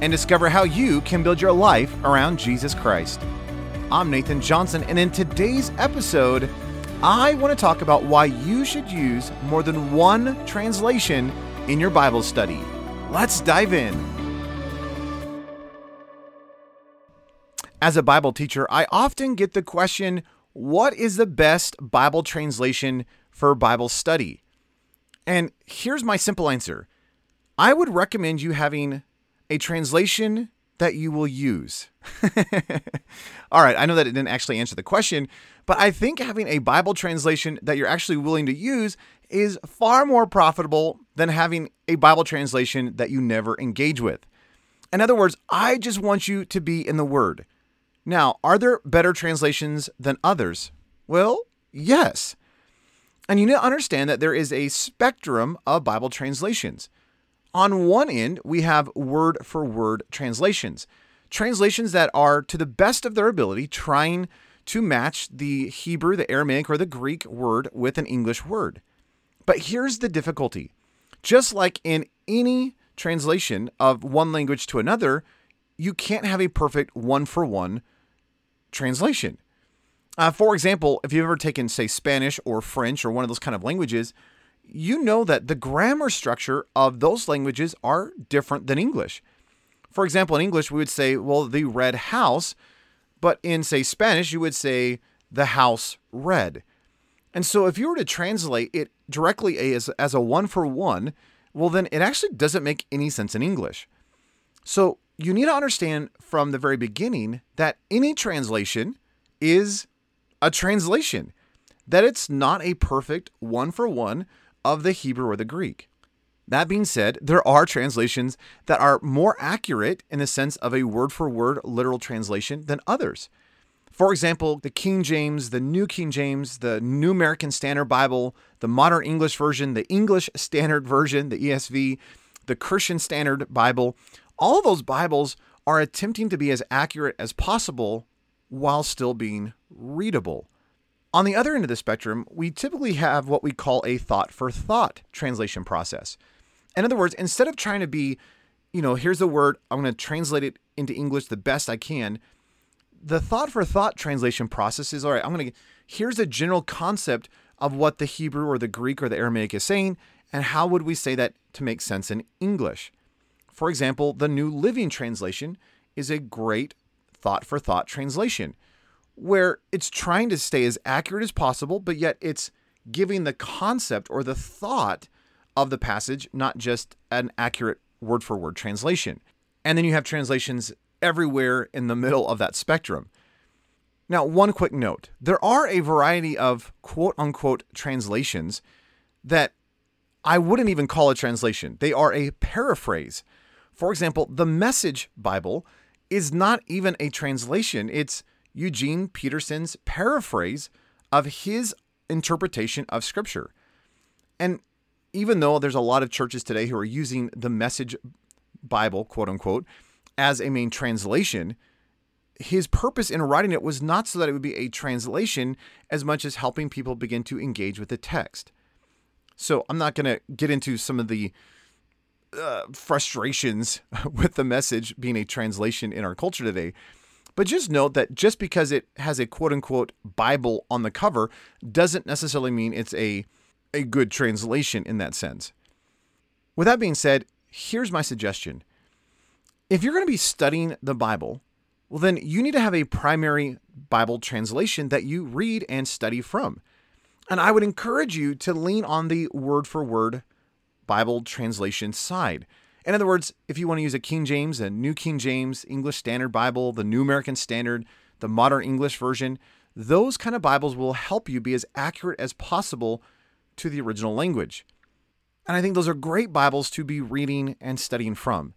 and 0.00 0.10
discover 0.10 0.48
how 0.48 0.64
you 0.64 1.00
can 1.02 1.22
build 1.22 1.40
your 1.40 1.52
life 1.52 1.94
around 2.04 2.38
Jesus 2.38 2.74
Christ. 2.74 3.20
I'm 3.90 4.10
Nathan 4.10 4.40
Johnson, 4.40 4.84
and 4.84 4.98
in 4.98 5.10
today's 5.10 5.70
episode, 5.78 6.48
I 7.02 7.34
want 7.34 7.56
to 7.56 7.60
talk 7.60 7.82
about 7.82 8.04
why 8.04 8.26
you 8.26 8.64
should 8.64 8.90
use 8.90 9.32
more 9.44 9.62
than 9.62 9.92
one 9.92 10.44
translation 10.46 11.32
in 11.68 11.80
your 11.80 11.90
Bible 11.90 12.22
study. 12.22 12.60
Let's 13.10 13.40
dive 13.40 13.72
in. 13.72 13.94
As 17.80 17.96
a 17.96 18.02
Bible 18.02 18.32
teacher, 18.32 18.66
I 18.68 18.86
often 18.90 19.34
get 19.34 19.52
the 19.52 19.62
question 19.62 20.22
what 20.52 20.92
is 20.94 21.16
the 21.16 21.26
best 21.26 21.76
Bible 21.80 22.24
translation 22.24 23.06
for 23.30 23.54
Bible 23.54 23.88
study? 23.88 24.42
And 25.26 25.52
here's 25.66 26.02
my 26.02 26.16
simple 26.16 26.50
answer 26.50 26.88
I 27.56 27.72
would 27.72 27.94
recommend 27.94 28.42
you 28.42 28.52
having 28.52 29.02
a 29.50 29.58
translation 29.58 30.50
that 30.78 30.94
you 30.94 31.10
will 31.10 31.26
use. 31.26 31.88
All 33.52 33.62
right, 33.62 33.76
I 33.76 33.86
know 33.86 33.94
that 33.94 34.06
it 34.06 34.12
didn't 34.12 34.28
actually 34.28 34.58
answer 34.58 34.74
the 34.74 34.82
question, 34.82 35.28
but 35.66 35.78
I 35.78 35.90
think 35.90 36.18
having 36.18 36.48
a 36.48 36.58
Bible 36.58 36.94
translation 36.94 37.58
that 37.62 37.76
you're 37.76 37.88
actually 37.88 38.16
willing 38.16 38.46
to 38.46 38.54
use 38.54 38.96
is 39.28 39.58
far 39.66 40.06
more 40.06 40.26
profitable 40.26 41.00
than 41.16 41.28
having 41.28 41.70
a 41.86 41.96
Bible 41.96 42.24
translation 42.24 42.92
that 42.96 43.10
you 43.10 43.20
never 43.20 43.58
engage 43.60 44.00
with. 44.00 44.24
In 44.92 45.00
other 45.00 45.14
words, 45.14 45.36
I 45.50 45.76
just 45.78 45.98
want 45.98 46.28
you 46.28 46.44
to 46.46 46.60
be 46.60 46.86
in 46.86 46.96
the 46.96 47.04
Word. 47.04 47.44
Now, 48.06 48.36
are 48.42 48.56
there 48.58 48.80
better 48.84 49.12
translations 49.12 49.90
than 50.00 50.16
others? 50.24 50.72
Well, 51.06 51.42
yes. 51.72 52.36
And 53.28 53.38
you 53.38 53.44
need 53.44 53.52
to 53.52 53.62
understand 53.62 54.08
that 54.08 54.20
there 54.20 54.34
is 54.34 54.50
a 54.50 54.68
spectrum 54.68 55.58
of 55.66 55.84
Bible 55.84 56.08
translations. 56.08 56.88
On 57.54 57.86
one 57.86 58.10
end, 58.10 58.40
we 58.44 58.62
have 58.62 58.90
word 58.94 59.38
for 59.42 59.64
word 59.64 60.02
translations, 60.10 60.86
translations 61.30 61.92
that 61.92 62.10
are, 62.12 62.42
to 62.42 62.58
the 62.58 62.66
best 62.66 63.06
of 63.06 63.14
their 63.14 63.28
ability, 63.28 63.66
trying 63.66 64.28
to 64.66 64.82
match 64.82 65.28
the 65.32 65.68
Hebrew, 65.70 66.14
the 66.14 66.30
Aramaic, 66.30 66.68
or 66.68 66.76
the 66.76 66.86
Greek 66.86 67.24
word 67.24 67.68
with 67.72 67.96
an 67.96 68.06
English 68.06 68.44
word. 68.44 68.82
But 69.46 69.60
here's 69.60 70.00
the 70.00 70.08
difficulty 70.10 70.72
just 71.22 71.54
like 71.54 71.80
in 71.82 72.06
any 72.28 72.76
translation 72.96 73.70
of 73.80 74.04
one 74.04 74.30
language 74.30 74.66
to 74.68 74.78
another, 74.78 75.24
you 75.76 75.94
can't 75.94 76.26
have 76.26 76.40
a 76.40 76.48
perfect 76.48 76.94
one 76.94 77.24
for 77.24 77.44
one 77.44 77.82
translation. 78.70 79.38
Uh, 80.18 80.30
for 80.30 80.52
example, 80.52 81.00
if 81.04 81.12
you've 81.12 81.24
ever 81.24 81.36
taken, 81.36 81.68
say, 81.68 81.86
Spanish 81.86 82.38
or 82.44 82.60
French 82.60 83.04
or 83.04 83.10
one 83.10 83.24
of 83.24 83.28
those 83.28 83.38
kind 83.38 83.54
of 83.54 83.64
languages, 83.64 84.12
you 84.70 85.02
know 85.02 85.24
that 85.24 85.48
the 85.48 85.54
grammar 85.54 86.10
structure 86.10 86.66
of 86.76 87.00
those 87.00 87.28
languages 87.28 87.74
are 87.82 88.12
different 88.28 88.66
than 88.66 88.78
English. 88.78 89.22
For 89.90 90.04
example, 90.04 90.36
in 90.36 90.42
English, 90.42 90.70
we 90.70 90.78
would 90.78 90.88
say, 90.88 91.16
well, 91.16 91.46
the 91.46 91.64
red 91.64 91.94
house, 91.94 92.54
but 93.20 93.40
in, 93.42 93.62
say, 93.62 93.82
Spanish, 93.82 94.32
you 94.32 94.40
would 94.40 94.54
say 94.54 95.00
the 95.30 95.46
house 95.46 95.96
red. 96.12 96.62
And 97.34 97.44
so 97.44 97.66
if 97.66 97.78
you 97.78 97.88
were 97.88 97.96
to 97.96 98.04
translate 98.04 98.70
it 98.72 98.90
directly 99.10 99.58
as, 99.74 99.88
as 99.98 100.14
a 100.14 100.20
one 100.20 100.46
for 100.46 100.66
one, 100.66 101.12
well, 101.52 101.70
then 101.70 101.88
it 101.90 102.00
actually 102.00 102.30
doesn't 102.30 102.62
make 102.62 102.86
any 102.92 103.10
sense 103.10 103.34
in 103.34 103.42
English. 103.42 103.88
So 104.64 104.98
you 105.16 105.32
need 105.34 105.46
to 105.46 105.54
understand 105.54 106.10
from 106.20 106.50
the 106.50 106.58
very 106.58 106.76
beginning 106.76 107.40
that 107.56 107.78
any 107.90 108.14
translation 108.14 108.98
is 109.40 109.86
a 110.40 110.50
translation, 110.50 111.32
that 111.86 112.04
it's 112.04 112.30
not 112.30 112.62
a 112.62 112.74
perfect 112.74 113.30
one 113.40 113.70
for 113.70 113.88
one 113.88 114.26
of 114.64 114.82
the 114.82 114.92
Hebrew 114.92 115.26
or 115.26 115.36
the 115.36 115.44
Greek. 115.44 115.88
That 116.46 116.68
being 116.68 116.86
said, 116.86 117.18
there 117.20 117.46
are 117.46 117.66
translations 117.66 118.38
that 118.66 118.80
are 118.80 119.00
more 119.02 119.36
accurate 119.38 120.02
in 120.10 120.18
the 120.18 120.26
sense 120.26 120.56
of 120.56 120.74
a 120.74 120.84
word 120.84 121.12
for 121.12 121.28
word 121.28 121.60
literal 121.62 121.98
translation 121.98 122.64
than 122.66 122.80
others. 122.86 123.28
For 123.92 124.12
example, 124.12 124.58
the 124.58 124.70
King 124.70 125.02
James, 125.02 125.50
the 125.50 125.60
New 125.60 125.86
King 125.86 126.10
James, 126.10 126.58
the 126.58 126.80
New 126.80 127.10
American 127.10 127.50
Standard 127.50 127.86
Bible, 127.86 128.34
the 128.60 128.68
Modern 128.68 129.04
English 129.04 129.36
Version, 129.36 129.74
the 129.74 129.86
English 129.88 130.30
Standard 130.36 130.86
Version, 130.86 131.28
the 131.28 131.38
ESV, 131.38 131.98
the 132.46 132.56
Christian 132.56 132.98
Standard 132.98 133.52
Bible, 133.52 133.96
all 134.38 134.62
those 134.62 134.82
Bibles 134.82 135.36
are 135.66 135.80
attempting 135.80 136.28
to 136.28 136.38
be 136.38 136.50
as 136.50 136.62
accurate 136.70 137.16
as 137.18 137.32
possible 137.32 138.06
while 138.48 138.82
still 138.82 139.14
being 139.14 139.52
readable. 139.68 140.48
On 141.14 141.24
the 141.24 141.34
other 141.34 141.54
end 141.54 141.64
of 141.64 141.68
the 141.68 141.76
spectrum, 141.76 142.26
we 142.30 142.50
typically 142.50 142.94
have 142.94 143.28
what 143.28 143.42
we 143.42 143.52
call 143.52 143.82
a 143.86 143.96
thought 143.96 144.30
for 144.30 144.50
thought 144.50 145.00
translation 145.10 145.64
process. 145.64 146.18
In 146.76 146.84
other 146.84 146.96
words, 146.96 147.14
instead 147.14 147.48
of 147.48 147.56
trying 147.56 147.80
to 147.80 147.86
be, 147.86 148.18
you 148.72 148.82
know, 148.82 148.94
here's 148.94 149.18
the 149.18 149.26
word, 149.26 149.56
I'm 149.70 149.80
going 149.80 149.92
to 149.92 149.96
translate 149.96 150.44
it 150.44 150.58
into 150.76 150.92
English 150.92 151.26
the 151.26 151.36
best 151.36 151.70
I 151.70 151.78
can, 151.78 152.18
the 153.02 153.20
thought 153.20 153.50
for 153.50 153.64
thought 153.64 153.96
translation 153.96 154.48
process 154.48 154.92
is 154.92 155.04
all 155.04 155.12
right, 155.12 155.24
I'm 155.24 155.32
going 155.32 155.50
to, 155.50 155.56
here's 155.86 156.18
a 156.18 156.26
general 156.26 156.62
concept 156.62 157.28
of 157.58 157.74
what 157.74 157.98
the 157.98 158.04
Hebrew 158.04 158.46
or 158.46 158.58
the 158.58 158.68
Greek 158.68 159.02
or 159.02 159.08
the 159.08 159.16
Aramaic 159.16 159.54
is 159.54 159.64
saying, 159.64 159.96
and 160.32 160.44
how 160.44 160.66
would 160.66 160.82
we 160.82 160.94
say 160.94 161.14
that 161.14 161.32
to 161.54 161.64
make 161.64 161.80
sense 161.80 162.10
in 162.10 162.24
English? 162.38 162.92
For 163.52 163.70
example, 163.70 164.12
the 164.12 164.28
New 164.28 164.50
Living 164.50 164.90
Translation 164.90 165.56
is 165.96 166.10
a 166.10 166.18
great 166.18 166.74
thought 167.12 167.44
for 167.44 167.58
thought 167.58 167.86
translation 167.86 168.54
where 169.20 169.58
it's 169.72 169.90
trying 169.90 170.28
to 170.28 170.38
stay 170.38 170.64
as 170.64 170.78
accurate 170.84 171.24
as 171.24 171.32
possible, 171.32 171.80
but 171.80 171.96
yet 171.96 172.16
it's 172.20 172.50
giving 172.90 173.24
the 173.24 173.32
concept 173.32 174.08
or 174.10 174.22
the 174.22 174.34
thought 174.34 175.08
of 175.56 175.70
the 175.70 175.78
passage, 175.78 176.28
not 176.32 176.58
just 176.58 176.96
an 177.10 177.30
accurate 177.36 177.78
word 178.00 178.22
for 178.22 178.36
word 178.36 178.56
translation. 178.56 179.20
And 179.64 179.76
then 179.76 179.84
you 179.84 179.92
have 179.92 180.04
translations 180.04 180.72
everywhere 181.02 181.68
in 181.72 181.88
the 181.88 181.96
middle 181.96 182.28
of 182.28 182.38
that 182.38 182.54
spectrum. 182.54 183.10
Now, 184.08 184.24
one 184.24 184.52
quick 184.52 184.72
note 184.72 185.10
there 185.20 185.42
are 185.44 185.66
a 185.68 185.80
variety 185.80 186.36
of 186.38 186.72
quote 186.80 187.14
unquote 187.18 187.64
translations 187.74 188.62
that 189.22 189.52
I 190.24 190.38
wouldn't 190.38 190.68
even 190.68 190.86
call 190.86 191.10
a 191.10 191.14
translation, 191.14 191.76
they 191.80 191.92
are 191.92 192.12
a 192.12 192.30
paraphrase. 192.32 193.22
For 193.72 193.90
example, 193.90 194.28
the 194.30 194.46
Message 194.46 195.10
Bible 195.16 195.66
is 196.10 196.32
not 196.32 196.60
even 196.66 196.96
a 196.98 197.10
translation, 197.10 197.90
it's 197.92 198.22
Eugene 198.54 199.08
Peterson's 199.08 199.76
paraphrase 199.84 200.70
of 201.12 201.26
his 201.26 201.74
interpretation 202.10 202.84
of 202.88 203.04
Scripture. 203.04 203.50
And 204.38 204.60
even 205.12 205.40
though 205.40 205.58
there's 205.58 205.74
a 205.74 205.80
lot 205.80 206.02
of 206.02 206.10
churches 206.10 206.44
today 206.44 206.66
who 206.66 206.76
are 206.76 206.84
using 206.84 207.30
the 207.36 207.50
Message 207.50 207.96
Bible, 208.62 209.04
quote 209.04 209.28
unquote, 209.28 209.64
as 210.16 210.40
a 210.40 210.50
main 210.50 210.70
translation, 210.70 211.56
his 212.40 212.66
purpose 212.66 213.10
in 213.10 213.22
writing 213.22 213.52
it 213.52 213.62
was 213.62 213.82
not 213.82 214.06
so 214.06 214.18
that 214.18 214.28
it 214.28 214.32
would 214.32 214.42
be 214.42 214.54
a 214.54 214.68
translation 214.68 215.56
as 215.90 216.04
much 216.04 216.24
as 216.24 216.36
helping 216.36 216.68
people 216.68 216.94
begin 216.94 217.24
to 217.24 217.40
engage 217.40 217.80
with 217.80 217.88
the 217.88 217.96
text. 217.96 218.52
So 219.36 219.64
I'm 219.68 219.78
not 219.78 219.94
going 219.94 220.06
to 220.06 220.20
get 220.34 220.50
into 220.50 220.76
some 220.76 220.98
of 220.98 221.08
the 221.08 221.32
uh, 222.36 222.62
frustrations 222.72 223.80
with 224.12 224.34
the 224.34 224.44
message 224.44 224.94
being 224.98 225.16
a 225.16 225.24
translation 225.24 225.92
in 225.92 226.04
our 226.04 226.14
culture 226.14 226.44
today. 226.44 226.74
But 227.38 227.46
just 227.46 227.70
note 227.70 227.94
that 227.94 228.16
just 228.16 228.40
because 228.40 228.72
it 228.72 228.88
has 228.96 229.20
a 229.20 229.26
quote 229.26 229.52
unquote 229.52 229.92
Bible 230.04 230.66
on 230.68 230.82
the 230.82 230.90
cover 230.90 231.30
doesn't 231.70 232.04
necessarily 232.04 232.50
mean 232.50 232.74
it's 232.74 232.92
a, 232.94 233.26
a 233.72 233.84
good 233.84 234.10
translation 234.10 234.82
in 234.84 234.98
that 234.98 235.14
sense. 235.14 235.52
With 236.56 236.66
that 236.66 236.80
being 236.80 236.96
said, 236.96 237.26
here's 237.46 237.92
my 237.92 238.02
suggestion. 238.02 238.64
If 239.70 239.84
you're 239.84 239.92
going 239.92 240.04
to 240.04 240.10
be 240.10 240.16
studying 240.16 240.74
the 240.82 240.96
Bible, 240.96 241.40
well, 241.88 242.00
then 242.00 242.16
you 242.20 242.42
need 242.42 242.54
to 242.54 242.60
have 242.60 242.74
a 242.74 242.82
primary 242.82 243.58
Bible 243.88 244.18
translation 244.18 244.88
that 244.88 245.04
you 245.04 245.22
read 245.22 245.64
and 245.68 245.86
study 245.86 246.20
from. 246.20 246.60
And 247.30 247.40
I 247.40 247.52
would 247.52 247.62
encourage 247.62 248.16
you 248.16 248.34
to 248.34 248.52
lean 248.52 248.84
on 248.84 249.06
the 249.06 249.28
word 249.32 249.68
for 249.68 249.84
word 249.84 250.24
Bible 250.88 251.22
translation 251.22 251.92
side. 251.92 252.48
In 252.88 252.94
other 252.94 253.06
words, 253.06 253.34
if 253.48 253.58
you 253.58 253.68
want 253.68 253.80
to 253.80 253.82
use 253.82 253.92
a 253.92 253.98
King 253.98 254.24
James, 254.24 254.60
a 254.60 254.70
New 254.70 254.94
King 254.94 255.18
James, 255.18 255.66
English 255.68 255.98
Standard 255.98 256.30
Bible, 256.30 256.72
the 256.72 256.82
New 256.82 257.02
American 257.02 257.36
Standard, 257.36 257.84
the 258.20 258.30
Modern 258.30 258.64
English 258.64 258.96
Version, 258.96 259.38
those 259.76 260.16
kind 260.16 260.34
of 260.34 260.40
Bibles 260.40 260.74
will 260.74 260.94
help 260.94 261.28
you 261.28 261.38
be 261.38 261.52
as 261.52 261.66
accurate 261.74 262.18
as 262.18 262.32
possible 262.32 263.02
to 263.56 263.68
the 263.68 263.82
original 263.82 264.14
language. 264.14 264.64
And 265.46 265.54
I 265.54 265.60
think 265.60 265.74
those 265.74 265.86
are 265.86 265.92
great 265.92 266.32
Bibles 266.32 266.70
to 266.70 266.82
be 266.82 267.02
reading 267.02 267.56
and 267.60 267.78
studying 267.78 268.14
from. 268.14 268.54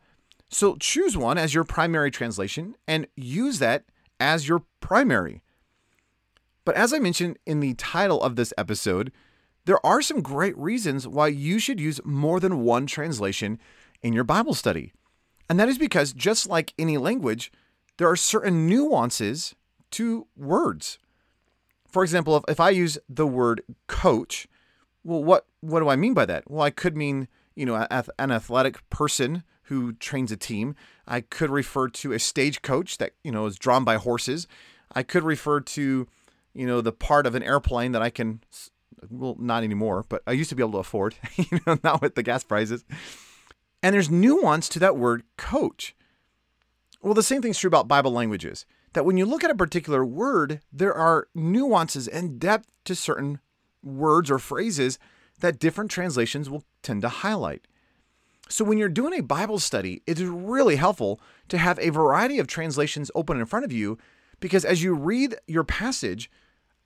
So 0.48 0.78
choose 0.78 1.18
one 1.18 1.38
as 1.38 1.54
your 1.54 1.66
primary 1.66 2.10
translation 2.10 2.78
and 2.88 3.08
use 3.18 3.60
that 3.60 3.84
as 4.18 4.48
your 4.48 4.64
primary. 4.80 5.42
But 6.64 6.76
as 6.76 6.94
I 6.94 7.00
mentioned 7.00 7.38
in 7.46 7.60
the 7.60 7.74
title 7.74 8.24
of 8.24 8.38
this 8.38 8.54
episode, 8.58 9.12
there 9.66 9.86
are 9.86 10.02
some 10.02 10.22
great 10.22 10.58
reasons 10.58 11.06
why 11.06 11.28
you 11.28 11.60
should 11.60 11.82
use 11.82 12.00
more 12.06 12.40
than 12.40 12.64
one 12.64 12.88
translation 12.88 13.60
in 14.04 14.14
your 14.14 14.24
Bible 14.24 14.54
study. 14.54 14.94
And 15.50 15.60
that 15.60 15.70
is 15.70 15.78
because, 15.78 16.14
just 16.14 16.48
like 16.48 16.74
any 16.80 16.98
language, 16.98 17.52
there 17.98 18.10
are 18.10 18.16
certain 18.16 18.68
nuances 18.68 19.54
to 19.92 20.28
words. 20.36 20.98
For 21.88 22.04
example, 22.04 22.38
if, 22.38 22.44
if 22.48 22.60
I 22.60 22.70
use 22.70 22.98
the 23.10 23.28
word 23.28 23.62
coach, 23.88 24.48
well, 25.04 25.24
what, 25.24 25.46
what 25.60 25.82
do 25.82 25.90
I 25.90 25.96
mean 25.96 26.14
by 26.14 26.26
that? 26.26 26.50
Well, 26.50 26.62
I 26.62 26.70
could 26.70 26.96
mean, 26.96 27.28
you 27.56 27.66
know, 27.66 27.76
an 27.76 28.32
athletic 28.32 28.90
person 28.90 29.44
who 29.64 29.94
trains 29.94 30.32
a 30.32 30.38
team. 30.38 30.76
I 31.08 31.22
could 31.22 31.50
refer 31.50 31.90
to 31.90 32.14
a 32.14 32.20
stagecoach 32.20 32.98
that, 32.98 33.14
you 33.24 33.32
know, 33.32 33.46
is 33.46 33.58
drawn 33.58 33.84
by 33.84 33.98
horses. 33.98 34.48
I 34.94 35.04
could 35.04 35.24
refer 35.24 35.60
to, 35.62 36.08
you 36.54 36.66
know, 36.68 36.82
the 36.82 36.92
part 36.92 37.26
of 37.26 37.36
an 37.36 37.44
airplane 37.44 37.92
that 37.92 38.02
I 38.02 38.10
can, 38.10 38.42
well, 39.10 39.36
not 39.40 39.64
anymore, 39.64 40.06
but 40.08 40.24
I 40.26 40.32
used 40.32 40.50
to 40.50 40.56
be 40.56 40.64
able 40.64 40.74
to 40.74 40.78
afford, 40.80 41.16
you 41.36 41.60
know, 41.68 41.78
not 41.84 42.02
with 42.02 42.16
the 42.16 42.24
gas 42.24 42.44
prices. 42.44 42.84
And 43.84 43.94
there's 43.94 44.10
nuance 44.10 44.70
to 44.70 44.80
that 44.80 44.98
word 44.98 45.24
coach. 45.38 45.96
Well, 47.02 47.14
the 47.14 47.24
same 47.24 47.42
thing's 47.42 47.58
true 47.58 47.68
about 47.68 47.88
Bible 47.88 48.12
languages. 48.12 48.66
That 48.94 49.06
when 49.06 49.18
you 49.18 49.26
look 49.26 49.44
at 49.44 49.50
a 49.50 49.56
particular 49.56 50.06
word, 50.06 50.60
there 50.72 50.94
are 50.94 51.28
nuances 51.34 52.08
and 52.08 52.40
depth 52.40 52.68
to 52.86 52.96
certain 52.96 53.40
words 53.84 54.30
or 54.30 54.38
phrases 54.38 55.00
that 55.40 55.60
different 55.60 55.90
translations 55.90 56.50
will 56.50 56.64
tend 56.84 57.02
to 57.02 57.10
highlight. 57.10 57.68
So, 58.50 58.66
when 58.66 58.78
you're 58.78 58.90
doing 58.90 59.18
a 59.18 59.24
Bible 59.24 59.60
study, 59.60 60.04
it 60.06 60.20
is 60.20 60.28
really 60.28 60.76
helpful 60.76 61.22
to 61.48 61.58
have 61.58 61.80
a 61.80 61.90
variety 61.90 62.38
of 62.38 62.48
translations 62.48 63.10
open 63.16 63.40
in 63.40 63.46
front 63.46 63.66
of 63.66 63.72
you 63.72 63.98
because 64.42 64.66
as 64.66 64.84
you 64.84 64.94
read 64.94 65.38
your 65.48 65.64
passage, 65.64 66.30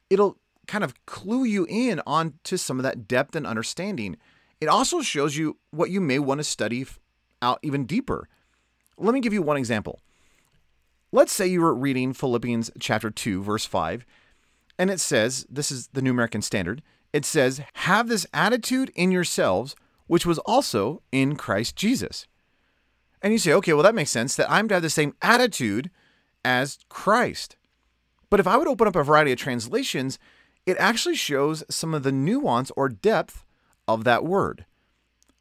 it'll 0.09 0.37
kind 0.67 0.83
of 0.83 0.93
clue 1.05 1.43
you 1.43 1.65
in 1.67 2.01
on 2.05 2.33
to 2.43 2.57
some 2.57 2.77
of 2.77 2.83
that 2.83 3.07
depth 3.07 3.35
and 3.35 3.47
understanding. 3.47 4.17
It 4.61 4.67
also 4.67 5.01
shows 5.01 5.35
you 5.35 5.57
what 5.71 5.89
you 5.89 6.01
may 6.01 6.19
want 6.19 6.39
to 6.39 6.43
study 6.43 6.85
out 7.41 7.59
even 7.61 7.85
deeper. 7.85 8.27
Let 8.97 9.13
me 9.13 9.19
give 9.19 9.33
you 9.33 9.41
one 9.41 9.57
example. 9.57 9.99
Let's 11.11 11.31
say 11.31 11.47
you 11.47 11.61
were 11.61 11.75
reading 11.75 12.13
Philippians 12.13 12.71
chapter 12.79 13.09
2 13.09 13.43
verse 13.43 13.65
5 13.65 14.05
and 14.77 14.89
it 14.89 14.99
says, 14.99 15.45
this 15.49 15.71
is 15.71 15.87
the 15.93 16.01
New 16.01 16.11
American 16.11 16.41
Standard. 16.41 16.81
It 17.13 17.23
says, 17.23 17.61
"Have 17.75 18.09
this 18.09 18.27
attitude 18.33 18.91
in 18.93 19.09
yourselves 19.11 19.75
which 20.07 20.25
was 20.25 20.39
also 20.39 21.01
in 21.11 21.35
Christ 21.35 21.75
Jesus. 21.75 22.27
And 23.21 23.33
you 23.33 23.39
say, 23.39 23.53
okay, 23.53 23.73
well, 23.73 23.83
that 23.83 23.95
makes 23.95 24.11
sense 24.11 24.35
that 24.35 24.51
I'm 24.51 24.67
to 24.67 24.75
have 24.75 24.83
the 24.83 24.89
same 24.89 25.15
attitude 25.21 25.89
as 26.43 26.79
Christ. 26.89 27.55
But 28.29 28.39
if 28.39 28.47
I 28.47 28.57
would 28.57 28.67
open 28.67 28.87
up 28.87 28.95
a 28.95 29.03
variety 29.03 29.31
of 29.31 29.39
translations, 29.39 30.19
it 30.65 30.77
actually 30.77 31.15
shows 31.15 31.63
some 31.69 31.93
of 31.93 32.03
the 32.03 32.11
nuance 32.11 32.71
or 32.75 32.89
depth 32.89 33.44
of 33.87 34.03
that 34.03 34.25
word. 34.25 34.65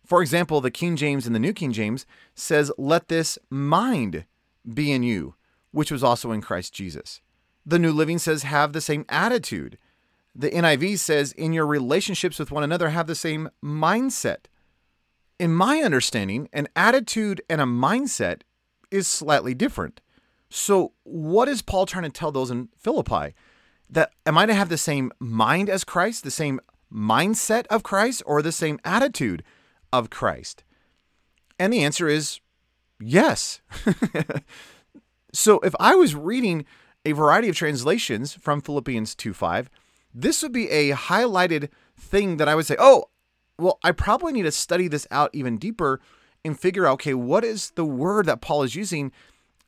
For 0.05 0.21
example, 0.21 0.61
the 0.61 0.71
King 0.71 0.97
James 0.97 1.27
and 1.27 1.35
the 1.35 1.41
New 1.41 1.53
King 1.53 1.73
James 1.73 2.07
says, 2.35 2.71
Let 2.77 3.09
this 3.09 3.39
mind 3.51 4.25
be 4.73 4.93
in 4.93 5.03
you, 5.03 5.35
which 5.71 5.91
was 5.91 6.05
also 6.05 6.31
in 6.31 6.41
Christ 6.41 6.75
Jesus. 6.75 7.21
The 7.65 7.79
New 7.79 7.93
Living 7.93 8.19
says, 8.19 8.43
Have 8.43 8.73
the 8.73 8.81
same 8.81 9.07
attitude. 9.09 9.79
The 10.35 10.51
NIV 10.51 10.99
says, 10.99 11.33
In 11.33 11.53
your 11.53 11.67
relationships 11.67 12.39
with 12.39 12.51
one 12.51 12.65
another, 12.65 12.91
have 12.91 13.07
the 13.07 13.15
same 13.15 13.49
mindset 13.63 14.47
in 15.39 15.55
my 15.55 15.81
understanding, 15.81 16.49
an 16.53 16.69
attitude 16.77 17.43
and 17.49 17.61
a 17.61 17.65
mindset 17.65 18.43
is 18.91 19.07
slightly 19.07 19.55
different. 19.55 20.01
So, 20.49 20.93
what 21.03 21.49
is 21.49 21.63
Paul 21.63 21.87
trying 21.87 22.05
to 22.05 22.11
tell 22.11 22.31
those 22.31 22.51
in 22.51 22.69
Philippi? 22.77 23.35
That 23.91 24.13
am 24.25 24.39
I 24.39 24.47
to 24.47 24.55
have 24.55 24.69
the 24.69 24.79
same 24.79 25.13
mind 25.19 25.69
as 25.69 25.85
Christ, 25.85 26.25
the 26.25 26.31
same 26.31 26.61
mindset 26.95 27.67
of 27.67 27.83
Christ, 27.83 28.23
or 28.27 28.41
the 28.41 28.53
same 28.53 28.79
attitude 28.85 29.43
of 29.93 30.11
Christ? 30.11 30.65
And 31.59 31.73
the 31.73 31.85
answer 31.85 32.09
is 32.09 32.41
yes. 33.01 33.61
so, 35.33 35.59
if 35.61 35.75
I 35.81 35.95
was 35.95 36.15
reading 36.15 36.65
a 37.05 37.13
variety 37.13 37.49
of 37.49 37.57
translations 37.57 38.35
from 38.35 38.61
Philippians 38.61 39.15
2 39.15 39.33
5, 39.33 39.71
this 40.15 40.43
would 40.43 40.53
be 40.53 40.71
a 40.71 40.93
highlighted 40.93 41.69
thing 41.99 42.37
that 42.39 42.49
I 42.49 42.55
would 42.55 42.67
say, 42.67 42.77
oh, 42.79 43.07
well, 43.59 43.79
I 43.85 43.93
probably 43.93 44.33
need 44.33 44.43
to 44.43 44.53
study 44.53 44.89
this 44.89 45.07
out 45.11 45.31
even 45.33 45.59
deeper 45.59 46.01
and 46.45 46.59
figure 46.59 46.87
out 46.87 46.95
okay, 46.95 47.15
what 47.15 47.45
is 47.45 47.71
the 47.71 47.85
word 47.85 48.27
that 48.27 48.41
Paul 48.41 48.63
is 48.63 48.75
using 48.75 49.13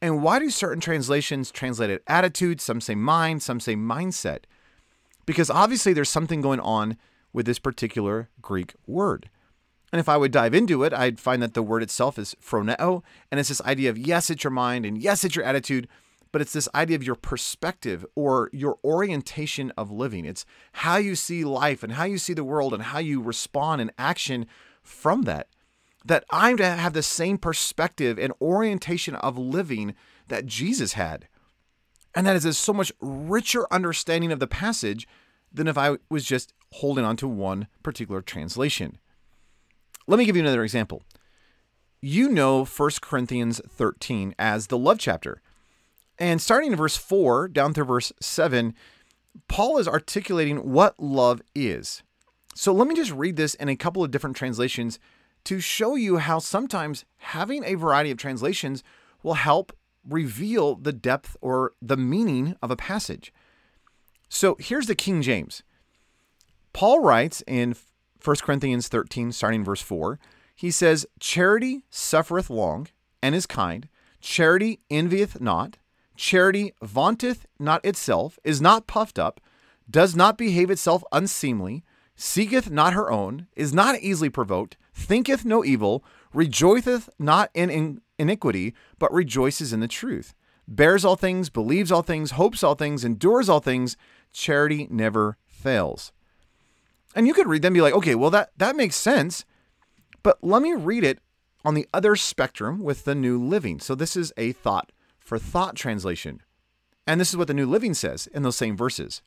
and 0.03 0.23
why 0.23 0.39
do 0.39 0.51
certain 0.51 0.81
translations 0.81 1.51
translate 1.51 1.91
it 1.91 2.03
attitude, 2.07 2.61
some 2.61 2.81
say 2.81 2.95
mind, 2.95 3.43
some 3.43 3.61
say 3.61 3.75
mindset? 3.75 4.41
Because 5.25 5.51
obviously 5.51 5.93
there's 5.93 6.09
something 6.09 6.41
going 6.41 6.61
on 6.61 6.97
with 7.33 7.47
this 7.47 7.59
particular 7.59 8.29
Greek 8.41 8.75
word. 8.87 9.31
And 9.93 10.01
if 10.01 10.09
I 10.09 10.17
would 10.17 10.33
dive 10.33 10.55
into 10.55 10.83
it, 10.83 10.93
I'd 10.93 11.21
find 11.21 11.43
that 11.43 11.55
the 11.55 11.63
word 11.63 11.83
itself 11.83 12.19
is 12.19 12.35
phroneo, 12.43 13.03
and 13.31 13.39
it's 13.39 13.49
this 13.49 13.63
idea 13.63 13.91
of 13.91 13.99
yes, 13.99 14.31
it's 14.31 14.45
your 14.45 14.51
mind, 14.51 14.85
and 14.85 14.99
yes, 14.99 15.25
it's 15.25 15.37
your 15.37 15.45
attitude, 15.45 15.89
but 16.33 16.43
it's 16.43 16.53
this 16.53 16.69
idea 16.75 16.97
of 16.97 17.05
your 17.05 17.15
perspective 17.15 18.05
or 18.15 18.51
your 18.53 18.79
orientation 18.85 19.73
of 19.77 19.91
living. 19.91 20.25
It's 20.25 20.45
how 20.73 20.97
you 20.97 21.15
see 21.15 21.45
life 21.45 21.83
and 21.83 21.93
how 21.93 22.05
you 22.05 22.19
see 22.19 22.35
the 22.35 22.45
world 22.45 22.75
and 22.75 22.83
how 22.83 22.99
you 22.99 23.23
respond 23.23 23.81
in 23.81 23.93
action 23.97 24.47
from 24.83 25.23
that. 25.23 25.49
That 26.05 26.25
I'm 26.31 26.57
to 26.59 26.69
have 26.69 26.93
the 26.93 27.03
same 27.03 27.39
perspective 27.39 28.19
and 28.19 28.33
orientation 28.41 29.15
of 29.17 29.39
living 29.39 29.95
that 30.29 30.47
Jesus 30.47 30.93
had. 30.93 31.29
And 32.15 32.27
that 32.27 32.37
is 32.37 32.45
a 32.45 32.55
so 32.55 32.73
much 32.73 32.93
richer 33.01 33.67
understanding 33.71 34.33
of 34.33 34.41
the 34.41 34.47
passage 34.47 35.09
than 35.53 35.69
if 35.69 35.79
I 35.79 35.97
was 36.11 36.25
just 36.25 36.53
holding 36.77 37.05
on 37.05 37.17
to 37.17 37.29
one 37.29 37.67
particular 37.83 38.21
translation. 38.21 38.99
Let 40.07 40.19
me 40.19 40.25
give 40.25 40.37
you 40.37 40.43
another 40.43 40.63
example. 40.63 41.03
You 42.01 42.29
know 42.29 42.65
1 42.65 42.91
Corinthians 43.01 43.61
13 43.69 44.35
as 44.39 44.67
the 44.67 44.79
love 44.79 44.99
chapter. 44.99 45.41
And 46.19 46.41
starting 46.41 46.73
in 46.73 46.77
verse 46.77 46.97
4 46.97 47.49
down 47.49 47.75
through 47.75 47.87
verse 47.87 48.13
7, 48.21 48.75
Paul 49.49 49.79
is 49.79 49.89
articulating 49.89 50.73
what 50.73 50.99
love 51.01 51.43
is. 51.55 52.03
So 52.55 52.73
let 52.73 52.89
me 52.89 52.95
just 52.95 53.13
read 53.13 53.37
this 53.37 53.55
in 53.55 53.69
a 53.69 53.77
couple 53.77 54.05
of 54.05 54.11
different 54.11 54.37
translations 54.37 54.99
to 55.45 55.61
show 55.61 55.95
you 55.95 56.19
how 56.19 56.39
sometimes 56.39 57.05
having 57.19 57.65
a 57.65 57.75
variety 57.75 58.11
of 58.11 58.19
translations 58.19 58.83
will 59.23 59.35
help 59.35 59.73
reveal 60.09 60.75
the 60.75 60.93
depth 60.93 61.37
or 61.41 61.73
the 61.83 61.97
meaning 61.97 62.57
of 62.63 62.71
a 62.71 62.77
passage. 62.77 63.33
So 64.29 64.57
here's 64.59 64.87
the 64.87 64.95
King 64.95 65.23
James. 65.23 65.63
Paul 66.77 67.01
writes 67.01 67.43
in 67.47 67.75
1 68.23 68.37
Corinthians 68.43 68.89
13, 68.89 69.33
starting 69.33 69.65
verse 69.65 69.81
4, 69.81 70.19
he 70.55 70.71
says, 70.71 71.07
Charity 71.19 71.85
suffereth 71.89 72.51
long 72.51 72.89
and 73.23 73.35
is 73.35 73.47
kind. 73.47 73.89
Charity 74.21 74.81
envieth 74.91 75.41
not. 75.41 75.79
Charity 76.17 76.75
vaunteth 76.83 77.47
not 77.59 77.83
itself, 77.83 78.39
is 78.45 78.61
not 78.61 78.87
puffed 78.87 79.19
up, 79.19 79.41
does 79.91 80.15
not 80.15 80.37
behave 80.37 80.71
itself 80.71 81.03
unseemly, 81.13 81.83
seeketh 82.15 82.71
not 82.71 82.93
her 82.93 83.11
own, 83.11 83.47
is 83.57 83.73
not 83.73 83.99
easily 84.01 84.29
provoked, 84.29 84.77
thinketh 84.93 85.47
no 85.47 85.65
evil, 85.65 86.05
rejoiceth 86.35 87.09
not 87.19 87.49
in 87.55 88.03
iniquity, 88.19 88.75
but 88.99 89.11
rejoices 89.15 89.73
in 89.73 89.81
the 89.81 89.89
truth, 89.89 90.35
bears 90.69 91.07
all 91.07 91.17
things, 91.17 91.49
believes 91.49 91.91
all 91.91 92.03
things, 92.03 92.33
hopes 92.33 92.63
all 92.63 92.75
things, 92.75 93.03
endures 93.03 93.49
all 93.49 93.61
things. 93.61 93.97
Charity 94.31 94.87
never 94.91 95.39
fails. 95.47 96.13
And 97.17 97.27
you 97.27 97.33
could 97.33 97.49
read 97.49 97.63
them 97.63 97.73
be 97.73 97.81
like, 97.81 97.95
okay, 97.95 98.15
well, 98.15 98.31
that, 98.31 98.51
that 98.59 98.77
makes 98.77 98.95
sense. 98.95 99.47
But 100.23 100.39
let 100.43 100.61
me 100.61 100.75
read 100.75 101.03
it 101.03 101.19
on 101.65 101.75
the 101.75 101.89
other 101.93 102.15
spectrum 102.15 102.83
with 102.83 103.05
the 103.05 103.15
New 103.15 103.43
Living. 103.43 103.81
So 103.81 103.95
this 103.95 104.17
is 104.17 104.35
a 104.37 104.53
thought 104.53 104.93
for 105.19 105.39
thought 105.39 105.77
translation. 105.77 106.43
And 107.07 107.19
this 107.19 107.31
is 107.31 107.37
what 107.37 107.49
the 107.49 107.55
New 107.55 107.67
Living 107.67 107.95
says 107.95 108.27
in 108.29 108.43
those 108.43 108.57
same 108.57 108.77
verses 108.77 109.23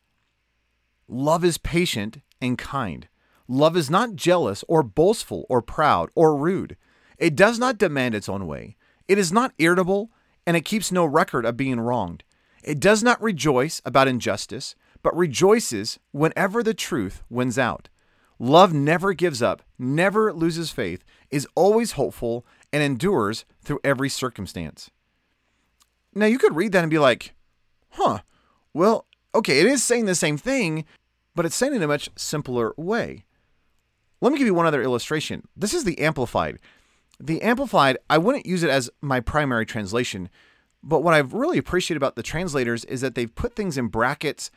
Love 1.07 1.43
is 1.43 1.57
patient 1.57 2.21
and 2.39 2.59
kind. 2.59 3.07
Love 3.47 3.75
is 3.75 3.89
not 3.89 4.15
jealous 4.15 4.63
or 4.67 4.83
boastful 4.83 5.47
or 5.49 5.59
proud 5.59 6.11
or 6.13 6.37
rude. 6.37 6.77
It 7.17 7.35
does 7.35 7.57
not 7.57 7.79
demand 7.79 8.13
its 8.13 8.29
own 8.29 8.45
way. 8.45 8.77
It 9.07 9.17
is 9.17 9.33
not 9.33 9.53
irritable 9.57 10.11
and 10.45 10.55
it 10.55 10.65
keeps 10.65 10.91
no 10.91 11.05
record 11.05 11.43
of 11.43 11.57
being 11.57 11.79
wronged. 11.79 12.23
It 12.63 12.79
does 12.79 13.01
not 13.01 13.21
rejoice 13.21 13.81
about 13.83 14.07
injustice, 14.07 14.75
but 15.01 15.15
rejoices 15.15 15.99
whenever 16.11 16.63
the 16.63 16.73
truth 16.73 17.23
wins 17.29 17.57
out. 17.57 17.89
Love 18.37 18.73
never 18.73 19.13
gives 19.13 19.41
up, 19.41 19.61
never 19.77 20.31
loses 20.33 20.71
faith, 20.71 21.03
is 21.29 21.47
always 21.55 21.93
hopeful, 21.93 22.45
and 22.71 22.81
endures 22.81 23.45
through 23.61 23.79
every 23.83 24.09
circumstance. 24.09 24.89
Now, 26.13 26.25
you 26.25 26.37
could 26.37 26.55
read 26.55 26.71
that 26.71 26.83
and 26.83 26.89
be 26.89 26.99
like, 26.99 27.33
huh, 27.89 28.19
well, 28.73 29.05
okay, 29.35 29.59
it 29.59 29.65
is 29.65 29.83
saying 29.83 30.05
the 30.05 30.15
same 30.15 30.37
thing, 30.37 30.85
but 31.35 31.45
it's 31.45 31.55
saying 31.55 31.73
it 31.73 31.77
in 31.77 31.83
a 31.83 31.87
much 31.87 32.09
simpler 32.15 32.73
way. 32.77 33.25
Let 34.21 34.31
me 34.31 34.37
give 34.37 34.47
you 34.47 34.53
one 34.53 34.65
other 34.65 34.81
illustration. 34.81 35.47
This 35.55 35.73
is 35.73 35.83
the 35.83 35.99
Amplified. 35.99 36.59
The 37.19 37.41
Amplified, 37.41 37.97
I 38.09 38.17
wouldn't 38.17 38.45
use 38.45 38.63
it 38.63 38.69
as 38.69 38.89
my 39.01 39.19
primary 39.19 39.65
translation, 39.65 40.29
but 40.81 41.03
what 41.03 41.13
I've 41.13 41.33
really 41.33 41.57
appreciated 41.57 41.97
about 41.97 42.15
the 42.15 42.23
translators 42.23 42.85
is 42.85 43.01
that 43.01 43.15
they've 43.15 43.33
put 43.33 43.55
things 43.55 43.77
in 43.77 43.87
brackets 43.87 44.49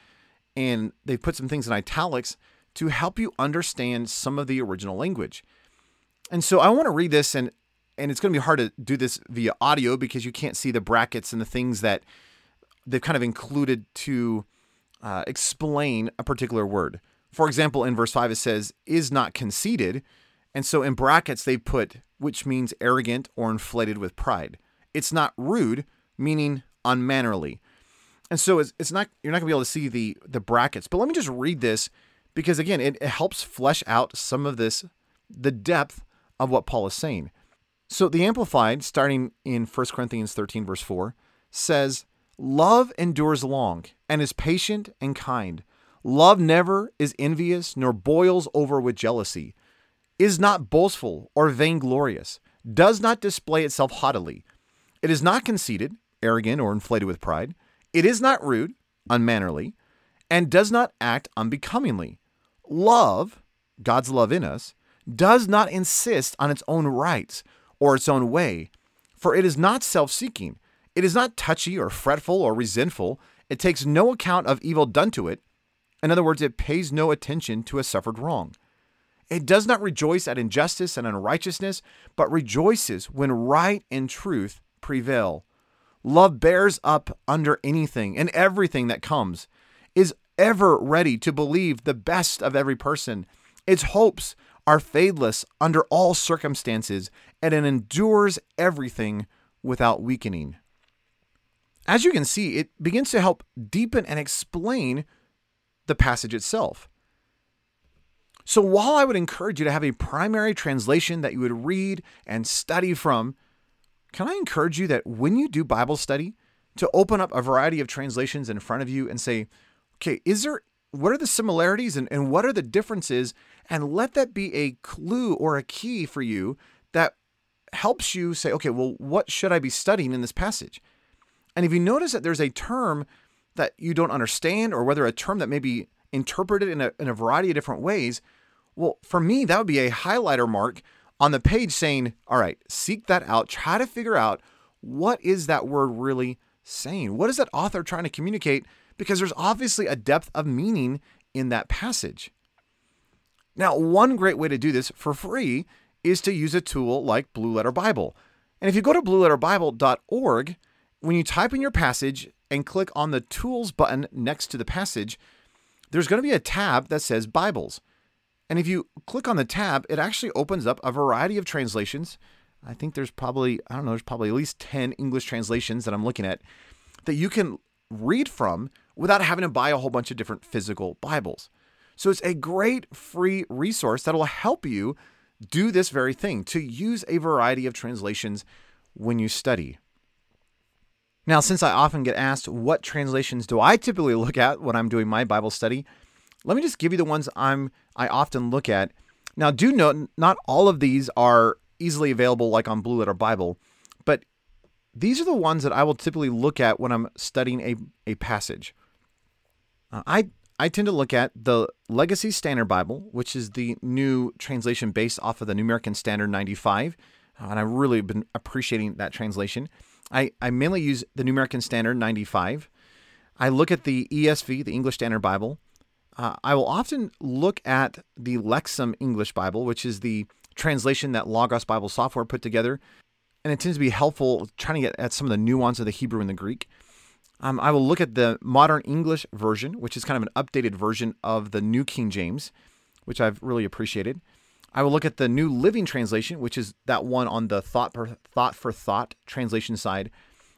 and 0.56 0.92
they've 1.04 1.20
put 1.20 1.36
some 1.36 1.48
things 1.48 1.66
in 1.66 1.72
italics 1.72 2.36
to 2.74 2.88
help 2.88 3.18
you 3.18 3.32
understand 3.38 4.08
some 4.08 4.38
of 4.38 4.46
the 4.46 4.60
original 4.60 4.96
language. 4.96 5.44
And 6.30 6.42
so 6.42 6.60
I 6.60 6.70
want 6.70 6.86
to 6.86 6.90
read 6.90 7.10
this 7.10 7.34
and 7.34 7.50
and 7.98 8.10
it's 8.10 8.20
going 8.20 8.32
to 8.32 8.38
be 8.38 8.42
hard 8.42 8.58
to 8.58 8.72
do 8.82 8.96
this 8.96 9.20
via 9.28 9.52
audio 9.60 9.98
because 9.98 10.24
you 10.24 10.32
can't 10.32 10.56
see 10.56 10.70
the 10.70 10.80
brackets 10.80 11.32
and 11.32 11.40
the 11.40 11.46
things 11.46 11.82
that 11.82 12.02
they've 12.86 13.02
kind 13.02 13.16
of 13.16 13.22
included 13.22 13.84
to 13.94 14.46
uh, 15.02 15.24
explain 15.26 16.10
a 16.18 16.24
particular 16.24 16.66
word. 16.66 17.00
For 17.32 17.46
example, 17.46 17.84
in 17.84 17.94
verse 17.94 18.12
5, 18.12 18.30
it 18.30 18.36
says, 18.36 18.72
is 18.86 19.12
not 19.12 19.34
conceited. 19.34 20.02
And 20.54 20.64
so 20.64 20.82
in 20.82 20.94
brackets, 20.94 21.44
they 21.44 21.56
put, 21.56 21.96
which 22.18 22.46
means 22.46 22.74
arrogant 22.80 23.28
or 23.36 23.50
inflated 23.50 23.98
with 23.98 24.16
pride. 24.16 24.58
It's 24.94 25.12
not 25.12 25.34
rude, 25.36 25.84
meaning 26.16 26.62
unmannerly. 26.84 27.60
And 28.32 28.40
so 28.40 28.60
it's, 28.60 28.72
it's 28.78 28.90
not, 28.90 29.10
you're 29.22 29.30
not 29.30 29.40
gonna 29.40 29.48
be 29.48 29.52
able 29.52 29.60
to 29.60 29.66
see 29.66 29.88
the, 29.88 30.16
the 30.26 30.40
brackets, 30.40 30.88
but 30.88 30.96
let 30.96 31.06
me 31.06 31.12
just 31.12 31.28
read 31.28 31.60
this 31.60 31.90
because 32.32 32.58
again, 32.58 32.80
it, 32.80 32.96
it 32.98 33.08
helps 33.08 33.42
flesh 33.42 33.84
out 33.86 34.16
some 34.16 34.46
of 34.46 34.56
this, 34.56 34.86
the 35.28 35.50
depth 35.50 36.02
of 36.40 36.48
what 36.48 36.64
Paul 36.64 36.86
is 36.86 36.94
saying. 36.94 37.30
So 37.90 38.08
the 38.08 38.24
Amplified, 38.24 38.84
starting 38.84 39.32
in 39.44 39.66
1 39.66 39.86
Corinthians 39.92 40.32
13, 40.32 40.64
verse 40.64 40.80
4, 40.80 41.14
says, 41.50 42.06
Love 42.38 42.90
endures 42.96 43.44
long 43.44 43.84
and 44.08 44.22
is 44.22 44.32
patient 44.32 44.88
and 44.98 45.14
kind. 45.14 45.62
Love 46.02 46.40
never 46.40 46.90
is 46.98 47.14
envious 47.18 47.76
nor 47.76 47.92
boils 47.92 48.48
over 48.54 48.80
with 48.80 48.96
jealousy, 48.96 49.54
is 50.18 50.40
not 50.40 50.70
boastful 50.70 51.30
or 51.34 51.50
vainglorious, 51.50 52.40
does 52.72 52.98
not 52.98 53.20
display 53.20 53.62
itself 53.62 53.90
haughtily. 53.90 54.42
It 55.02 55.10
is 55.10 55.22
not 55.22 55.44
conceited, 55.44 55.92
arrogant, 56.22 56.62
or 56.62 56.72
inflated 56.72 57.06
with 57.06 57.20
pride. 57.20 57.54
It 57.92 58.04
is 58.04 58.20
not 58.20 58.44
rude, 58.44 58.74
unmannerly, 59.10 59.74
and 60.30 60.50
does 60.50 60.72
not 60.72 60.92
act 61.00 61.28
unbecomingly. 61.36 62.18
Love, 62.68 63.42
God's 63.82 64.10
love 64.10 64.32
in 64.32 64.44
us, 64.44 64.74
does 65.12 65.48
not 65.48 65.70
insist 65.70 66.36
on 66.38 66.50
its 66.50 66.62
own 66.66 66.86
rights 66.86 67.42
or 67.78 67.94
its 67.94 68.08
own 68.08 68.30
way, 68.30 68.70
for 69.16 69.34
it 69.34 69.44
is 69.44 69.58
not 69.58 69.82
self 69.82 70.10
seeking. 70.10 70.58
It 70.94 71.04
is 71.04 71.14
not 71.14 71.36
touchy 71.36 71.78
or 71.78 71.90
fretful 71.90 72.42
or 72.42 72.54
resentful. 72.54 73.20
It 73.50 73.58
takes 73.58 73.84
no 73.84 74.12
account 74.12 74.46
of 74.46 74.60
evil 74.62 74.86
done 74.86 75.10
to 75.12 75.28
it. 75.28 75.42
In 76.02 76.10
other 76.10 76.22
words, 76.22 76.42
it 76.42 76.56
pays 76.56 76.92
no 76.92 77.10
attention 77.10 77.62
to 77.64 77.78
a 77.78 77.84
suffered 77.84 78.18
wrong. 78.18 78.54
It 79.28 79.46
does 79.46 79.66
not 79.66 79.80
rejoice 79.80 80.28
at 80.28 80.38
injustice 80.38 80.96
and 80.96 81.06
unrighteousness, 81.06 81.80
but 82.16 82.30
rejoices 82.30 83.06
when 83.06 83.32
right 83.32 83.84
and 83.90 84.08
truth 84.08 84.60
prevail. 84.80 85.44
Love 86.04 86.40
bears 86.40 86.80
up 86.82 87.18
under 87.28 87.60
anything 87.62 88.18
and 88.18 88.28
everything 88.30 88.88
that 88.88 89.02
comes, 89.02 89.46
is 89.94 90.14
ever 90.38 90.78
ready 90.78 91.16
to 91.18 91.32
believe 91.32 91.84
the 91.84 91.94
best 91.94 92.42
of 92.42 92.56
every 92.56 92.76
person. 92.76 93.26
Its 93.66 93.82
hopes 93.82 94.34
are 94.66 94.78
fadeless 94.78 95.44
under 95.60 95.82
all 95.84 96.14
circumstances, 96.14 97.10
and 97.40 97.52
it 97.52 97.64
endures 97.64 98.38
everything 98.58 99.26
without 99.62 100.02
weakening. 100.02 100.56
As 101.86 102.04
you 102.04 102.12
can 102.12 102.24
see, 102.24 102.56
it 102.56 102.70
begins 102.80 103.10
to 103.10 103.20
help 103.20 103.42
deepen 103.70 104.06
and 104.06 104.18
explain 104.18 105.04
the 105.86 105.94
passage 105.94 106.34
itself. 106.34 106.88
So, 108.44 108.60
while 108.60 108.94
I 108.94 109.04
would 109.04 109.16
encourage 109.16 109.60
you 109.60 109.64
to 109.64 109.72
have 109.72 109.84
a 109.84 109.92
primary 109.92 110.54
translation 110.54 111.20
that 111.20 111.32
you 111.32 111.40
would 111.40 111.64
read 111.64 112.02
and 112.26 112.46
study 112.46 112.94
from, 112.94 113.36
can 114.12 114.28
I 114.28 114.34
encourage 114.34 114.78
you 114.78 114.86
that 114.88 115.06
when 115.06 115.36
you 115.36 115.48
do 115.48 115.64
Bible 115.64 115.96
study, 115.96 116.34
to 116.76 116.90
open 116.94 117.20
up 117.20 117.32
a 117.32 117.42
variety 117.42 117.80
of 117.80 117.86
translations 117.86 118.48
in 118.48 118.58
front 118.58 118.82
of 118.82 118.88
you 118.88 119.08
and 119.08 119.20
say, 119.20 119.46
okay, 119.96 120.20
is 120.24 120.42
there 120.42 120.62
what 120.92 121.12
are 121.12 121.18
the 121.18 121.26
similarities 121.26 121.96
and, 121.96 122.06
and 122.10 122.30
what 122.30 122.44
are 122.44 122.52
the 122.52 122.62
differences? 122.62 123.32
And 123.70 123.92
let 123.92 124.12
that 124.12 124.34
be 124.34 124.54
a 124.54 124.72
clue 124.82 125.34
or 125.34 125.56
a 125.56 125.62
key 125.62 126.04
for 126.04 126.20
you 126.20 126.58
that 126.92 127.14
helps 127.72 128.14
you 128.14 128.34
say, 128.34 128.52
okay, 128.52 128.68
well, 128.68 128.94
what 128.98 129.30
should 129.30 129.52
I 129.52 129.58
be 129.58 129.70
studying 129.70 130.12
in 130.12 130.20
this 130.20 130.32
passage? 130.32 130.82
And 131.56 131.64
if 131.64 131.72
you 131.72 131.80
notice 131.80 132.12
that 132.12 132.22
there's 132.22 132.40
a 132.40 132.50
term 132.50 133.06
that 133.54 133.72
you 133.78 133.94
don't 133.94 134.10
understand, 134.10 134.74
or 134.74 134.84
whether 134.84 135.06
a 135.06 135.12
term 135.12 135.38
that 135.38 135.48
may 135.48 135.58
be 135.58 135.88
interpreted 136.12 136.68
in 136.68 136.82
a, 136.82 136.92
in 137.00 137.08
a 137.08 137.14
variety 137.14 137.48
of 137.50 137.54
different 137.54 137.80
ways, 137.80 138.20
well, 138.76 138.98
for 139.02 139.20
me, 139.20 139.46
that 139.46 139.56
would 139.56 139.66
be 139.66 139.78
a 139.78 139.90
highlighter 139.90 140.48
mark 140.48 140.82
on 141.22 141.30
the 141.30 141.38
page 141.38 141.70
saying, 141.70 142.14
all 142.26 142.40
right, 142.40 142.58
seek 142.68 143.06
that 143.06 143.22
out, 143.28 143.48
try 143.48 143.78
to 143.78 143.86
figure 143.86 144.16
out 144.16 144.42
what 144.80 145.20
is 145.22 145.46
that 145.46 145.68
word 145.68 145.86
really 145.86 146.36
saying? 146.64 147.16
What 147.16 147.30
is 147.30 147.36
that 147.36 147.48
author 147.52 147.84
trying 147.84 148.02
to 148.02 148.10
communicate? 148.10 148.66
Because 148.96 149.20
there's 149.20 149.32
obviously 149.36 149.86
a 149.86 149.94
depth 149.94 150.32
of 150.34 150.46
meaning 150.46 151.00
in 151.32 151.48
that 151.50 151.68
passage. 151.68 152.32
Now, 153.54 153.78
one 153.78 154.16
great 154.16 154.36
way 154.36 154.48
to 154.48 154.58
do 154.58 154.72
this 154.72 154.90
for 154.96 155.14
free 155.14 155.64
is 156.02 156.20
to 156.22 156.32
use 156.32 156.56
a 156.56 156.60
tool 156.60 157.04
like 157.04 157.32
Blue 157.32 157.52
Letter 157.52 157.70
Bible. 157.70 158.16
And 158.60 158.68
if 158.68 158.74
you 158.74 158.82
go 158.82 158.92
to 158.92 159.00
blueletterbible.org, 159.00 160.56
when 160.98 161.16
you 161.16 161.22
type 161.22 161.54
in 161.54 161.60
your 161.60 161.70
passage 161.70 162.30
and 162.50 162.66
click 162.66 162.90
on 162.96 163.12
the 163.12 163.20
Tools 163.20 163.70
button 163.70 164.08
next 164.10 164.48
to 164.48 164.56
the 164.56 164.64
passage, 164.64 165.20
there's 165.92 166.08
going 166.08 166.20
to 166.20 166.28
be 166.28 166.34
a 166.34 166.40
tab 166.40 166.88
that 166.88 167.00
says 167.00 167.28
Bibles. 167.28 167.80
And 168.52 168.58
if 168.58 168.66
you 168.66 168.86
click 169.06 169.28
on 169.28 169.36
the 169.36 169.46
tab, 169.46 169.86
it 169.88 169.98
actually 169.98 170.30
opens 170.32 170.66
up 170.66 170.78
a 170.84 170.92
variety 170.92 171.38
of 171.38 171.46
translations. 171.46 172.18
I 172.62 172.74
think 172.74 172.92
there's 172.92 173.10
probably, 173.10 173.58
I 173.70 173.76
don't 173.76 173.86
know, 173.86 173.92
there's 173.92 174.02
probably 174.02 174.28
at 174.28 174.34
least 174.34 174.58
10 174.58 174.92
English 174.92 175.24
translations 175.24 175.86
that 175.86 175.94
I'm 175.94 176.04
looking 176.04 176.26
at 176.26 176.42
that 177.06 177.14
you 177.14 177.30
can 177.30 177.58
read 177.88 178.28
from 178.28 178.68
without 178.94 179.22
having 179.22 179.40
to 179.40 179.48
buy 179.48 179.70
a 179.70 179.78
whole 179.78 179.88
bunch 179.88 180.10
of 180.10 180.18
different 180.18 180.44
physical 180.44 180.98
Bibles. 181.00 181.48
So 181.96 182.10
it's 182.10 182.20
a 182.20 182.34
great 182.34 182.94
free 182.94 183.46
resource 183.48 184.02
that 184.02 184.14
will 184.14 184.24
help 184.24 184.66
you 184.66 184.96
do 185.50 185.70
this 185.70 185.88
very 185.88 186.12
thing 186.12 186.44
to 186.44 186.60
use 186.60 187.06
a 187.08 187.16
variety 187.16 187.64
of 187.64 187.72
translations 187.72 188.44
when 188.92 189.18
you 189.18 189.30
study. 189.30 189.78
Now, 191.26 191.40
since 191.40 191.62
I 191.62 191.70
often 191.70 192.02
get 192.02 192.16
asked 192.16 192.48
what 192.48 192.82
translations 192.82 193.46
do 193.46 193.60
I 193.60 193.78
typically 193.78 194.14
look 194.14 194.36
at 194.36 194.60
when 194.60 194.76
I'm 194.76 194.90
doing 194.90 195.08
my 195.08 195.24
Bible 195.24 195.48
study, 195.48 195.86
let 196.44 196.56
me 196.56 196.62
just 196.62 196.78
give 196.78 196.92
you 196.92 196.98
the 196.98 197.04
ones 197.04 197.28
I'm 197.36 197.70
I 197.96 198.08
often 198.08 198.50
look 198.50 198.68
at. 198.68 198.92
Now, 199.36 199.50
do 199.50 199.72
note 199.72 200.10
not 200.16 200.36
all 200.46 200.68
of 200.68 200.80
these 200.80 201.08
are 201.16 201.56
easily 201.78 202.10
available 202.10 202.50
like 202.50 202.68
on 202.68 202.80
Blue 202.80 202.98
Letter 202.98 203.14
Bible, 203.14 203.58
but 204.04 204.24
these 204.94 205.20
are 205.20 205.24
the 205.24 205.32
ones 205.32 205.62
that 205.62 205.72
I 205.72 205.82
will 205.82 205.94
typically 205.94 206.28
look 206.28 206.60
at 206.60 206.78
when 206.78 206.92
I'm 206.92 207.08
studying 207.16 207.60
a, 207.60 207.76
a 208.06 208.14
passage. 208.16 208.74
Uh, 209.90 210.02
I 210.06 210.28
I 210.58 210.68
tend 210.68 210.86
to 210.86 210.92
look 210.92 211.12
at 211.12 211.32
the 211.34 211.66
Legacy 211.88 212.30
Standard 212.30 212.66
Bible, 212.66 213.08
which 213.10 213.34
is 213.34 213.50
the 213.50 213.76
new 213.82 214.32
translation 214.38 214.92
based 214.92 215.18
off 215.22 215.40
of 215.40 215.48
the 215.48 215.54
New 215.54 215.62
American 215.62 215.94
Standard 215.94 216.30
95, 216.30 216.96
uh, 217.40 217.46
and 217.50 217.58
I've 217.58 217.70
really 217.70 218.00
been 218.00 218.24
appreciating 218.34 218.94
that 218.94 219.12
translation. 219.12 219.68
I, 220.12 220.30
I 220.40 220.50
mainly 220.50 220.82
use 220.82 221.04
the 221.16 221.24
New 221.24 221.32
American 221.32 221.62
Standard 221.62 221.96
95. 221.96 222.68
I 223.38 223.48
look 223.48 223.70
at 223.70 223.84
the 223.84 224.06
ESV, 224.12 224.64
the 224.64 224.74
English 224.74 224.96
Standard 224.96 225.20
Bible. 225.20 225.58
Uh, 226.16 226.36
I 226.44 226.54
will 226.54 226.66
often 226.66 227.10
look 227.20 227.60
at 227.64 227.98
the 228.16 228.38
Lexham 228.38 228.94
English 229.00 229.32
Bible, 229.32 229.64
which 229.64 229.84
is 229.84 230.00
the 230.00 230.26
translation 230.54 231.12
that 231.12 231.26
Logos 231.26 231.64
Bible 231.64 231.88
Software 231.88 232.24
put 232.24 232.42
together. 232.42 232.80
and 233.44 233.52
it 233.52 233.58
tends 233.58 233.76
to 233.76 233.80
be 233.80 233.90
helpful 233.90 234.48
trying 234.56 234.76
to 234.76 234.88
get 234.88 234.94
at 234.98 235.12
some 235.12 235.26
of 235.26 235.30
the 235.30 235.36
nuance 235.36 235.78
of 235.80 235.84
the 235.84 235.90
Hebrew 235.90 236.20
and 236.20 236.28
the 236.28 236.34
Greek. 236.34 236.68
Um, 237.40 237.58
I 237.58 237.72
will 237.72 237.84
look 237.84 238.00
at 238.00 238.14
the 238.14 238.38
modern 238.40 238.82
English 238.82 239.26
version, 239.32 239.80
which 239.80 239.96
is 239.96 240.04
kind 240.04 240.16
of 240.16 240.22
an 240.22 240.44
updated 240.44 240.76
version 240.76 241.14
of 241.24 241.50
the 241.50 241.60
New 241.60 241.84
King 241.84 242.08
James, 242.08 242.52
which 243.04 243.20
I've 243.20 243.42
really 243.42 243.64
appreciated. 243.64 244.20
I 244.72 244.82
will 244.82 244.92
look 244.92 245.04
at 245.04 245.16
the 245.16 245.28
New 245.28 245.52
Living 245.52 245.84
Translation, 245.84 246.38
which 246.38 246.56
is 246.56 246.74
that 246.86 247.04
one 247.04 247.26
on 247.26 247.48
the 247.48 247.60
thought 247.60 247.96
thought 248.32 248.54
for 248.54 248.72
thought 248.72 249.16
translation 249.26 249.76
side. 249.76 250.10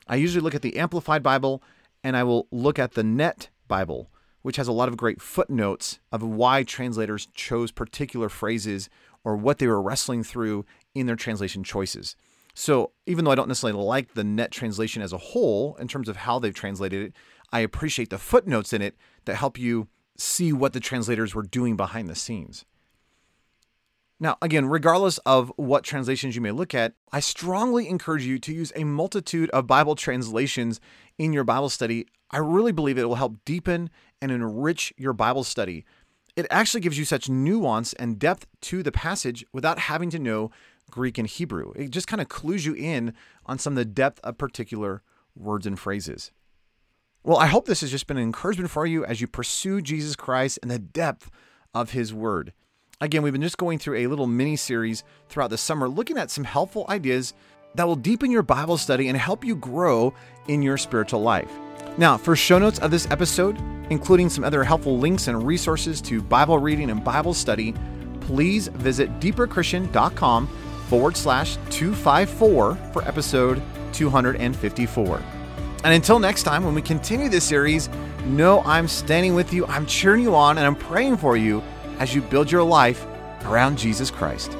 I 0.07 0.17
usually 0.17 0.43
look 0.43 0.55
at 0.55 0.63
the 0.63 0.77
Amplified 0.77 1.23
Bible, 1.23 1.63
and 2.05 2.17
I 2.17 2.23
will 2.23 2.47
look 2.51 2.79
at 2.79 2.93
the 2.93 3.03
Net 3.03 3.49
Bible, 3.67 4.11
which 4.45 4.57
has 4.57 4.69
a 4.69 4.73
lot 4.73 4.91
of 4.91 4.97
great 4.99 5.23
footnotes 5.23 6.01
of 6.13 6.23
why 6.23 6.63
translators 6.63 7.29
chose 7.33 7.73
particular 7.73 8.29
phrases 8.29 8.91
or 9.25 9.39
what 9.39 9.59
they 9.59 9.67
were 9.67 9.81
wrestling 9.81 10.23
through 10.23 10.67
in 10.95 11.07
their 11.07 11.17
translation 11.17 11.65
choices. 11.65 12.15
So 12.53 12.93
even 13.07 13.25
though 13.25 13.31
I 13.31 13.37
don't 13.37 13.49
necessarily 13.49 13.83
like 13.83 14.13
the 14.13 14.23
net 14.23 14.51
translation 14.51 15.01
as 15.01 15.15
a 15.15 15.19
whole 15.19 15.77
in 15.77 15.89
terms 15.89 16.11
of 16.11 16.17
how 16.17 16.39
they've 16.39 16.53
translated 16.53 17.07
it, 17.07 17.13
I 17.55 17.61
appreciate 17.61 18.11
the 18.11 18.19
footnotes 18.19 18.75
in 18.75 18.83
it 18.83 18.97
that 19.25 19.37
help 19.37 19.59
you 19.59 19.89
see 20.19 20.53
what 20.53 20.75
the 20.75 20.79
translators 20.81 21.35
were 21.35 21.43
doing 21.43 21.75
behind 21.75 22.11
the 22.11 22.15
scenes. 22.15 22.67
Now, 24.21 24.37
again, 24.43 24.67
regardless 24.67 25.17
of 25.25 25.55
what 25.57 25.85
translations 25.85 26.37
you 26.37 26.43
may 26.43 26.51
look 26.51 26.75
at, 26.75 26.93
I 27.13 27.21
strongly 27.21 27.89
encourage 27.89 28.27
you 28.27 28.39
to 28.41 28.53
use 28.53 28.75
a 28.77 28.85
multitude 28.85 29.49
of 29.51 29.67
Bible 29.67 29.95
translations 29.95 30.81
in 31.17 31.33
your 31.33 31.45
Bible 31.45 31.71
study. 31.71 32.07
I 32.35 32.39
really 32.39 32.73
believe 32.73 32.99
it 32.99 33.09
will 33.09 33.15
help 33.15 33.37
deepen 33.45 33.91
and 34.21 34.33
enrich 34.33 34.93
your 34.97 35.13
Bible 35.13 35.45
study. 35.45 35.85
It 36.35 36.49
actually 36.51 36.81
gives 36.81 36.99
you 36.99 37.05
such 37.05 37.29
nuance 37.29 37.93
and 37.93 38.19
depth 38.19 38.49
to 38.63 38.83
the 38.83 38.91
passage 38.91 39.47
without 39.53 39.79
having 39.79 40.11
to 40.11 40.19
know 40.19 40.51
Greek 40.91 41.17
and 41.17 41.29
Hebrew. 41.29 41.71
It 41.77 41.91
just 41.91 42.09
kind 42.09 42.21
of 42.21 42.29
clues 42.29 42.67
you 42.67 42.75
in 42.75 43.15
on 43.47 43.61
some 43.61 43.75
of 43.75 43.77
the 43.77 43.85
depth 43.85 44.19
of 44.25 44.37
particular 44.37 45.03
words 45.37 45.65
and 45.65 45.79
phrases. 45.79 46.33
Well, 47.23 47.39
I 47.39 47.47
hope 47.47 47.67
this 47.67 47.83
has 47.83 47.93
just 47.93 48.09
been 48.09 48.17
an 48.17 48.25
encouragement 48.25 48.73
for 48.73 48.85
you 48.85 49.05
as 49.05 49.21
you 49.21 49.29
pursue 49.29 49.81
Jesus 49.81 50.17
Christ 50.17 50.59
and 50.61 50.73
the 50.73 50.81
depth 50.81 51.31
of 51.73 51.93
his 51.93 52.13
word. 52.13 52.53
Again, 53.01 53.23
we've 53.23 53.33
been 53.33 53.43
just 53.43 53.59
going 53.59 53.79
through 53.79 53.99
a 53.99 54.09
little 54.09 54.27
mini 54.27 54.57
series 54.57 55.05
throughout 55.29 55.51
the 55.51 55.59
summer 55.59 55.89
looking 55.89 56.19
at 56.19 56.33
some 56.33 56.43
helpful 56.43 56.85
ideas 56.89 57.33
that 57.77 57.87
will 57.87 57.95
deepen 57.95 58.33
your 58.33 58.43
Bible 58.43 58.77
study 58.77 59.07
and 59.07 59.17
help 59.17 59.45
you 59.45 59.55
grow 59.55 60.13
in 60.49 60.63
your 60.63 60.77
spiritual 60.77 61.23
life. 61.23 61.51
Now, 61.97 62.17
for 62.17 62.35
show 62.35 62.59
notes 62.59 62.79
of 62.81 62.91
this 62.91 63.09
episode, 63.11 63.57
including 63.91 64.29
some 64.29 64.45
other 64.45 64.65
helpful 64.65 64.99
links 64.99 65.29
and 65.29 65.47
resources 65.47 66.01
to 66.03 66.21
Bible 66.21 66.59
reading 66.59 66.91
and 66.91 67.05
Bible 67.05 67.35
study, 67.35 67.75
please 68.21 68.69
visit 68.69 69.21
deeperchristian.com 69.21 70.49
forward 70.89 71.17
slash 71.17 71.57
254 71.71 72.75
for 72.93 73.05
episode 73.05 73.63
254. 73.93 75.23
And 75.85 75.93
until 75.93 76.19
next 76.19 76.45
time, 76.45 76.65
when 76.65 76.75
we 76.75 76.83
continue 76.83 77.29
this 77.29 77.45
series, 77.45 77.89
know 78.27 78.63
I'm 78.63 78.89
standing 78.89 79.35
with 79.35 79.53
you, 79.53 79.67
I'm 79.67 79.87
cheering 79.87 80.23
you 80.23 80.35
on, 80.35 80.59
and 80.59 80.67
I'm 80.67 80.77
praying 80.77 81.19
for 81.19 81.37
you 81.37 81.63
as 81.99 82.15
you 82.15 82.23
build 82.23 82.51
your 82.51 82.63
life 82.63 83.07
around 83.45 83.77
Jesus 83.77 84.11
Christ. 84.11 84.57